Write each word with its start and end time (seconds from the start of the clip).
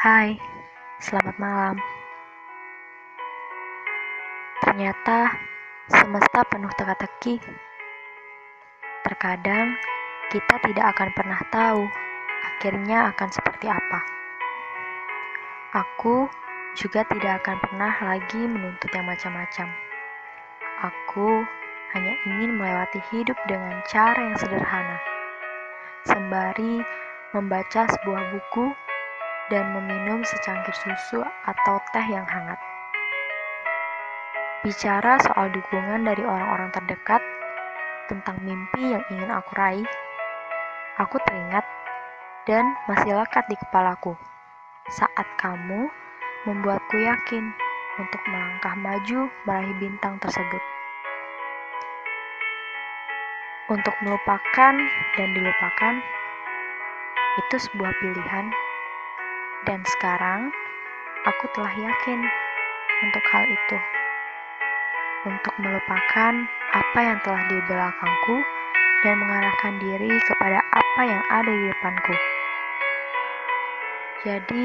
Hai, 0.00 0.32
selamat 0.96 1.36
malam. 1.36 1.76
Ternyata 4.64 5.28
semesta 5.92 6.40
penuh 6.48 6.72
teka-teki. 6.72 7.36
Terkadang 9.04 9.76
kita 10.32 10.56
tidak 10.64 10.96
akan 10.96 11.08
pernah 11.12 11.40
tahu 11.52 11.84
akhirnya 12.48 13.12
akan 13.12 13.28
seperti 13.28 13.68
apa. 13.68 14.00
Aku 15.84 16.32
juga 16.80 17.04
tidak 17.12 17.44
akan 17.44 17.60
pernah 17.60 17.92
lagi 18.00 18.40
menuntut 18.40 18.88
yang 18.96 19.04
macam-macam. 19.04 19.68
Aku 20.80 21.44
hanya 21.92 22.16
ingin 22.24 22.56
melewati 22.56 23.04
hidup 23.12 23.36
dengan 23.44 23.84
cara 23.84 24.16
yang 24.16 24.40
sederhana, 24.40 24.96
sembari 26.08 26.80
membaca 27.36 27.84
sebuah 27.84 28.32
buku 28.32 28.72
dan 29.50 29.74
meminum 29.74 30.22
secangkir 30.22 30.72
susu 30.72 31.20
atau 31.44 31.76
teh 31.90 32.06
yang 32.06 32.24
hangat. 32.24 32.56
Bicara 34.62 35.18
soal 35.26 35.50
dukungan 35.50 36.06
dari 36.06 36.22
orang-orang 36.22 36.70
terdekat 36.70 37.20
tentang 38.06 38.38
mimpi 38.46 38.94
yang 38.94 39.02
ingin 39.10 39.30
aku 39.34 39.50
raih, 39.58 39.88
aku 40.96 41.18
teringat 41.26 41.66
dan 42.46 42.70
masih 42.86 43.18
lekat 43.18 43.44
di 43.50 43.58
kepalaku 43.58 44.14
saat 44.90 45.26
kamu 45.38 45.90
membuatku 46.46 46.96
yakin 46.96 47.52
untuk 48.00 48.20
melangkah 48.30 48.74
maju 48.78 49.28
meraih 49.44 49.76
bintang 49.76 50.16
tersebut. 50.22 50.62
Untuk 53.70 53.94
melupakan 54.02 54.74
dan 55.14 55.28
dilupakan, 55.30 55.94
itu 57.38 57.56
sebuah 57.70 57.94
pilihan 58.02 58.50
dan 59.68 59.84
sekarang 59.84 60.48
aku 61.28 61.44
telah 61.52 61.72
yakin 61.72 62.20
untuk 63.04 63.24
hal 63.28 63.44
itu. 63.44 63.78
Untuk 65.28 65.52
melupakan 65.60 66.32
apa 66.72 67.00
yang 67.00 67.18
telah 67.20 67.44
di 67.44 67.58
belakangku 67.68 68.36
dan 69.04 69.14
mengarahkan 69.20 69.74
diri 69.80 70.12
kepada 70.24 70.64
apa 70.64 71.02
yang 71.04 71.22
ada 71.28 71.52
di 71.52 71.66
depanku. 71.68 72.14
Jadi, 74.20 74.64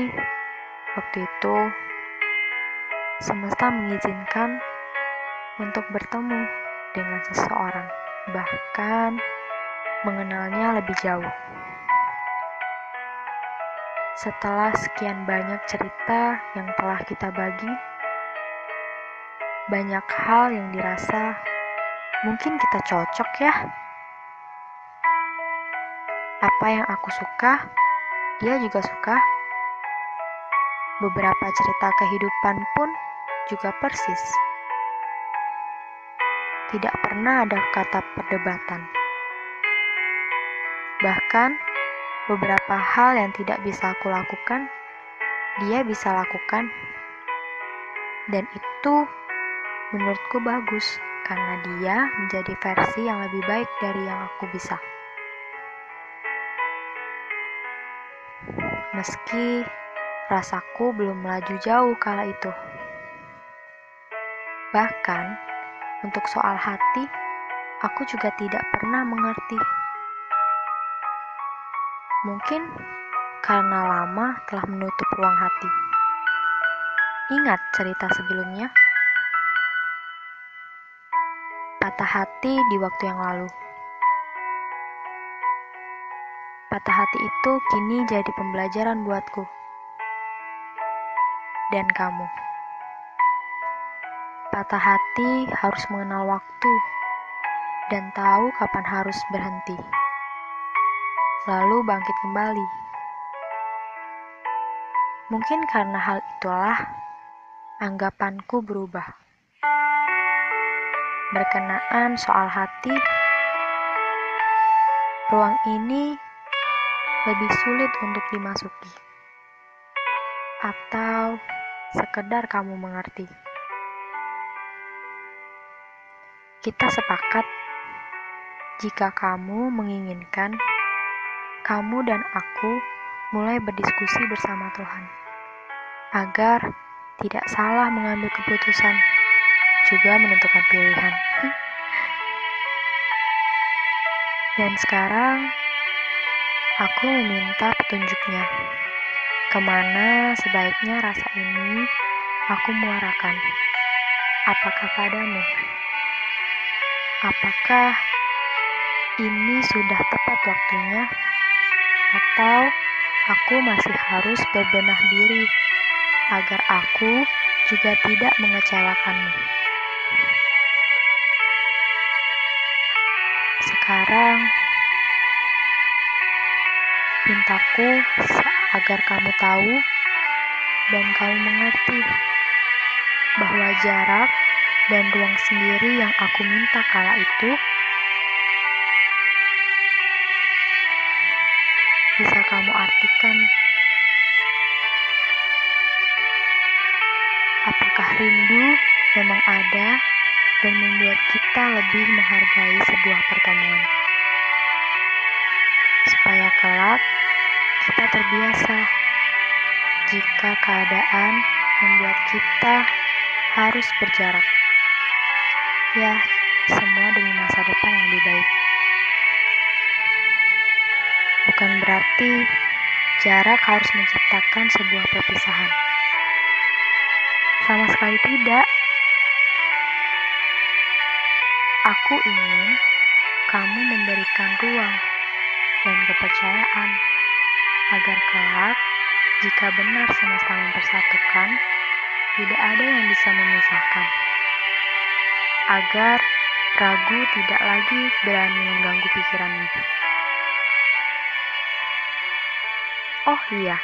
waktu 0.96 1.18
itu 1.24 1.56
semesta 3.24 3.72
mengizinkan 3.72 4.60
untuk 5.60 5.88
bertemu 5.92 6.44
dengan 6.92 7.20
seseorang, 7.32 7.88
bahkan 8.32 9.16
mengenalnya 10.04 10.80
lebih 10.80 10.96
jauh. 11.00 11.32
Setelah 14.16 14.72
sekian 14.80 15.28
banyak 15.28 15.60
cerita 15.68 16.40
yang 16.56 16.72
telah 16.80 17.04
kita 17.04 17.36
bagi, 17.36 17.68
banyak 19.68 20.08
hal 20.08 20.56
yang 20.56 20.72
dirasa 20.72 21.36
mungkin 22.24 22.56
kita 22.56 22.80
cocok 22.88 23.30
ya. 23.44 23.52
Apa 26.40 26.66
yang 26.72 26.88
aku 26.88 27.12
suka, 27.12 27.68
dia 28.40 28.56
juga 28.64 28.80
suka. 28.88 29.20
Beberapa 31.04 31.46
cerita 31.52 31.92
kehidupan 32.00 32.56
pun 32.72 32.88
juga 33.52 33.76
persis. 33.84 34.24
Tidak 36.72 36.96
pernah 37.04 37.44
ada 37.44 37.60
kata 37.76 38.00
perdebatan. 38.16 38.80
Bahkan, 41.04 41.75
beberapa 42.26 42.76
hal 42.76 43.22
yang 43.22 43.32
tidak 43.38 43.62
bisa 43.62 43.94
aku 43.94 44.10
lakukan, 44.10 44.66
dia 45.62 45.86
bisa 45.86 46.10
lakukan. 46.10 46.70
Dan 48.34 48.50
itu 48.58 48.96
menurutku 49.94 50.42
bagus 50.42 50.98
karena 51.30 51.62
dia 51.62 52.10
menjadi 52.18 52.54
versi 52.58 53.06
yang 53.06 53.22
lebih 53.30 53.42
baik 53.46 53.70
dari 53.78 54.02
yang 54.10 54.26
aku 54.26 54.50
bisa. 54.50 54.78
Meski 58.98 59.62
rasaku 60.34 60.96
belum 60.98 61.22
melaju 61.22 61.56
jauh 61.62 61.94
kala 62.02 62.26
itu. 62.26 62.52
Bahkan, 64.74 65.26
untuk 66.02 66.26
soal 66.26 66.58
hati, 66.58 67.06
aku 67.86 68.02
juga 68.10 68.34
tidak 68.42 68.66
pernah 68.74 69.06
mengerti 69.06 69.85
Mungkin 72.26 72.66
karena 73.46 73.86
lama 73.86 74.34
telah 74.50 74.66
menutup 74.66 75.08
ruang 75.14 75.38
hati. 75.38 75.70
Ingat 77.38 77.62
cerita 77.78 78.10
sebelumnya? 78.18 78.66
Patah 81.78 82.10
hati 82.10 82.58
di 82.58 82.78
waktu 82.82 83.04
yang 83.06 83.22
lalu. 83.22 83.46
Patah 86.74 86.96
hati 87.06 87.18
itu 87.22 87.52
kini 87.70 88.10
jadi 88.10 88.32
pembelajaran 88.34 89.06
buatku. 89.06 89.46
Dan 91.70 91.86
kamu. 91.94 92.26
Patah 94.50 94.82
hati 94.82 95.46
harus 95.54 95.84
mengenal 95.94 96.26
waktu 96.26 96.72
dan 97.94 98.10
tahu 98.18 98.50
kapan 98.58 98.86
harus 98.90 99.18
berhenti 99.30 99.78
lalu 101.46 101.86
bangkit 101.86 102.18
kembali. 102.26 102.68
Mungkin 105.30 105.62
karena 105.70 105.98
hal 106.02 106.20
itulah 106.38 106.78
anggapanku 107.78 108.66
berubah. 108.66 109.06
Berkenaan 111.34 112.18
soal 112.18 112.50
hati, 112.50 112.94
ruang 115.30 115.58
ini 115.70 116.18
lebih 117.30 117.52
sulit 117.62 117.94
untuk 118.02 118.26
dimasuki. 118.34 118.94
Atau 120.66 121.38
sekedar 121.94 122.50
kamu 122.50 122.74
mengerti. 122.74 123.30
Kita 126.66 126.90
sepakat 126.90 127.46
jika 128.82 129.14
kamu 129.14 129.70
menginginkan 129.70 130.58
kamu 131.66 132.06
dan 132.06 132.22
aku 132.38 132.78
mulai 133.34 133.58
berdiskusi 133.58 134.22
bersama 134.30 134.70
Tuhan, 134.78 135.04
agar 136.14 136.62
tidak 137.26 137.42
salah 137.50 137.90
mengambil 137.90 138.30
keputusan, 138.30 138.96
juga 139.90 140.14
menentukan 140.22 140.64
pilihan. 140.70 141.14
Dan 144.62 144.72
sekarang, 144.78 145.50
aku 146.86 147.06
meminta 147.10 147.74
petunjuknya. 147.82 148.46
Ke 149.50 149.60
mana 149.60 150.38
sebaiknya 150.38 151.02
rasa 151.02 151.28
ini 151.34 151.82
aku 152.54 152.70
muarakan? 152.78 153.36
Apakah 154.48 154.88
padamu? 154.94 155.42
Apakah 157.26 157.98
ini 159.18 159.60
sudah 159.66 160.02
tepat 160.14 160.40
waktunya? 160.46 161.04
Atau 162.16 162.60
aku 163.28 163.56
masih 163.60 163.96
harus 163.96 164.40
berbenah 164.56 165.02
diri 165.12 165.44
agar 166.32 166.62
aku 166.72 167.28
juga 167.68 167.92
tidak 168.08 168.34
mengecewakanmu. 168.40 169.32
Sekarang, 173.66 174.38
pintaku 177.26 177.90
agar 178.76 179.00
kamu 179.10 179.32
tahu 179.42 179.74
dan 180.94 181.06
kamu 181.18 181.38
mengerti 181.42 182.00
bahwa 183.42 183.68
jarak 183.84 184.30
dan 184.88 185.06
ruang 185.10 185.36
sendiri 185.50 185.98
yang 185.98 186.14
aku 186.22 186.42
minta 186.46 186.82
kala 186.94 187.18
itu 187.18 187.50
bisa 192.16 192.40
kamu 192.48 192.72
artikan? 192.72 193.38
Apakah 197.68 198.08
rindu 198.16 198.66
memang 199.20 199.42
ada 199.44 200.00
dan 200.64 200.74
membuat 200.80 201.20
kita 201.36 201.64
lebih 201.76 202.06
menghargai 202.08 202.78
sebuah 202.88 203.20
pertemuan? 203.28 203.84
Supaya 206.08 206.48
kelak 206.64 207.02
kita 207.84 208.06
terbiasa 208.08 208.78
jika 210.08 210.52
keadaan 210.64 211.34
membuat 211.84 212.18
kita 212.32 212.76
harus 213.60 213.88
berjarak. 214.00 214.46
Ya, 216.00 216.16
semua 216.72 216.95
Bukan 221.46 221.72
berarti 221.82 222.32
jarak 223.22 223.62
harus 223.62 223.90
menciptakan 223.94 224.66
sebuah 224.74 225.06
perpisahan. 225.14 225.72
Sama 227.70 227.86
sekali 227.90 228.18
tidak. 228.26 228.66
Aku 231.86 232.16
ingin 232.18 232.66
kamu 233.54 233.80
memberikan 233.94 234.52
ruang 234.58 234.96
dan 235.86 235.98
kepercayaan 236.10 236.90
agar 237.94 238.18
kelak 238.34 238.78
jika 239.44 239.68
benar 239.78 240.08
semesta 240.16 240.54
mempersatukan, 240.58 241.50
tidak 242.40 242.60
ada 242.60 242.86
yang 242.88 243.06
bisa 243.06 243.30
memisahkan. 243.30 244.08
Agar 245.70 246.18
ragu 246.82 247.20
tidak 247.36 247.62
lagi 247.62 248.02
berani 248.26 248.62
mengganggu 248.64 249.08
pikiranmu. 249.12 249.68
Oh 253.26 253.42
iya, 253.58 253.82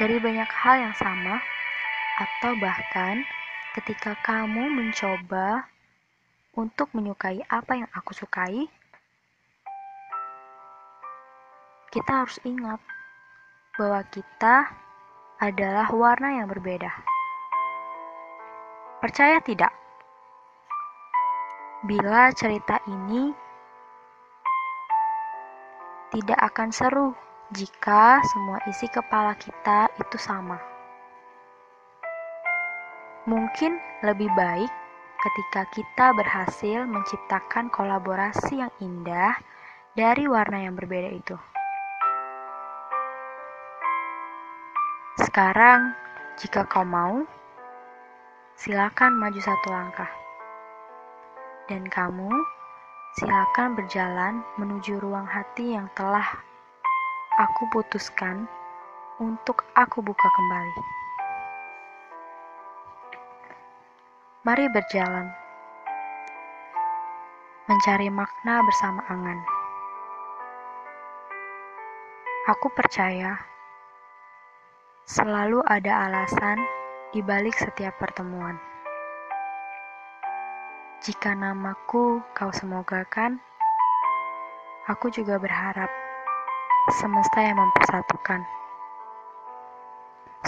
dari 0.00 0.16
banyak 0.16 0.48
hal 0.48 0.80
yang 0.80 0.96
sama, 0.96 1.44
atau 2.16 2.56
bahkan 2.56 3.20
ketika 3.76 4.16
kamu 4.24 4.72
mencoba 4.72 5.68
untuk 6.56 6.88
menyukai 6.96 7.44
apa 7.52 7.84
yang 7.84 7.90
aku 7.92 8.16
sukai, 8.16 8.64
kita 11.92 12.24
harus 12.24 12.40
ingat 12.48 12.80
bahwa 13.76 14.00
kita 14.08 14.72
adalah 15.44 15.92
warna 15.92 16.40
yang 16.40 16.48
berbeda. 16.48 16.90
Percaya 19.04 19.36
tidak? 19.44 19.76
Bila 21.84 22.32
cerita 22.32 22.80
ini 22.88 23.43
tidak 26.14 26.38
akan 26.54 26.70
seru 26.70 27.10
jika 27.50 28.22
semua 28.22 28.62
isi 28.70 28.86
kepala 28.86 29.34
kita 29.34 29.90
itu 29.98 30.14
sama. 30.14 30.62
Mungkin 33.26 33.74
lebih 34.06 34.30
baik 34.38 34.70
ketika 35.18 35.66
kita 35.74 36.06
berhasil 36.14 36.86
menciptakan 36.86 37.66
kolaborasi 37.66 38.62
yang 38.62 38.70
indah 38.78 39.34
dari 39.98 40.30
warna 40.30 40.62
yang 40.62 40.78
berbeda 40.78 41.10
itu. 41.10 41.34
Sekarang, 45.18 45.98
jika 46.38 46.62
kau 46.70 46.86
mau, 46.86 47.26
silakan 48.54 49.18
maju 49.18 49.40
satu 49.42 49.66
langkah. 49.66 50.10
Dan 51.66 51.90
kamu, 51.90 52.30
silakan 53.14 53.78
berjalan 53.78 54.42
menuju 54.58 54.98
ruang 54.98 55.22
hati 55.22 55.78
yang 55.78 55.86
telah 55.94 56.26
aku 57.38 57.62
putuskan 57.70 58.50
untuk 59.22 59.62
aku 59.78 60.02
buka 60.02 60.26
kembali. 60.26 60.82
Mari 64.44 64.66
berjalan, 64.74 65.30
mencari 67.70 68.10
makna 68.10 68.60
bersama 68.66 69.00
angan. 69.06 69.40
Aku 72.50 72.68
percaya 72.74 73.40
Selalu 75.04 75.60
ada 75.68 76.08
alasan 76.08 76.56
di 77.12 77.20
balik 77.20 77.52
setiap 77.60 77.92
pertemuan. 78.00 78.73
Jika 81.04 81.36
namaku 81.36 82.24
kau 82.32 82.48
semogakan, 82.48 83.36
aku 84.88 85.12
juga 85.12 85.36
berharap 85.36 85.92
semesta 86.96 87.44
yang 87.44 87.60
mempersatukan. 87.60 88.40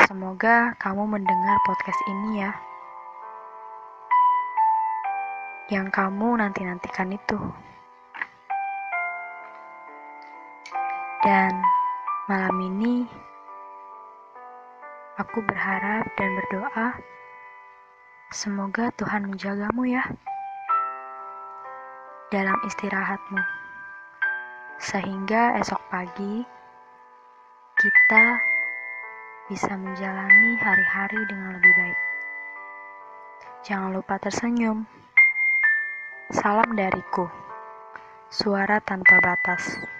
Semoga 0.09 0.73
kamu 0.81 1.13
mendengar 1.13 1.61
podcast 1.69 2.01
ini 2.09 2.41
ya. 2.41 2.57
Yang 5.69 5.93
kamu 5.93 6.41
nanti-nantikan 6.41 7.13
itu. 7.13 7.37
Dan 11.21 11.53
malam 12.33 12.57
ini 12.65 13.05
Aku 15.21 15.41
berharap 15.45 16.05
dan 16.17 16.29
berdoa, 16.37 16.97
semoga 18.29 18.93
Tuhan 19.01 19.33
menjagamu 19.33 19.89
ya 19.89 20.05
dalam 22.35 22.59
istirahatmu, 22.67 23.39
sehingga 24.83 25.55
esok 25.63 25.79
pagi 25.87 26.43
kita 27.79 28.27
bisa 29.47 29.79
menjalani 29.79 30.59
hari-hari 30.59 31.23
dengan 31.31 31.55
lebih 31.55 31.75
baik. 31.79 32.01
Jangan 33.63 33.95
lupa 33.95 34.19
tersenyum. 34.19 34.87
Salam 36.35 36.75
dariku, 36.75 37.31
suara 38.27 38.83
tanpa 38.83 39.23
batas. 39.23 39.96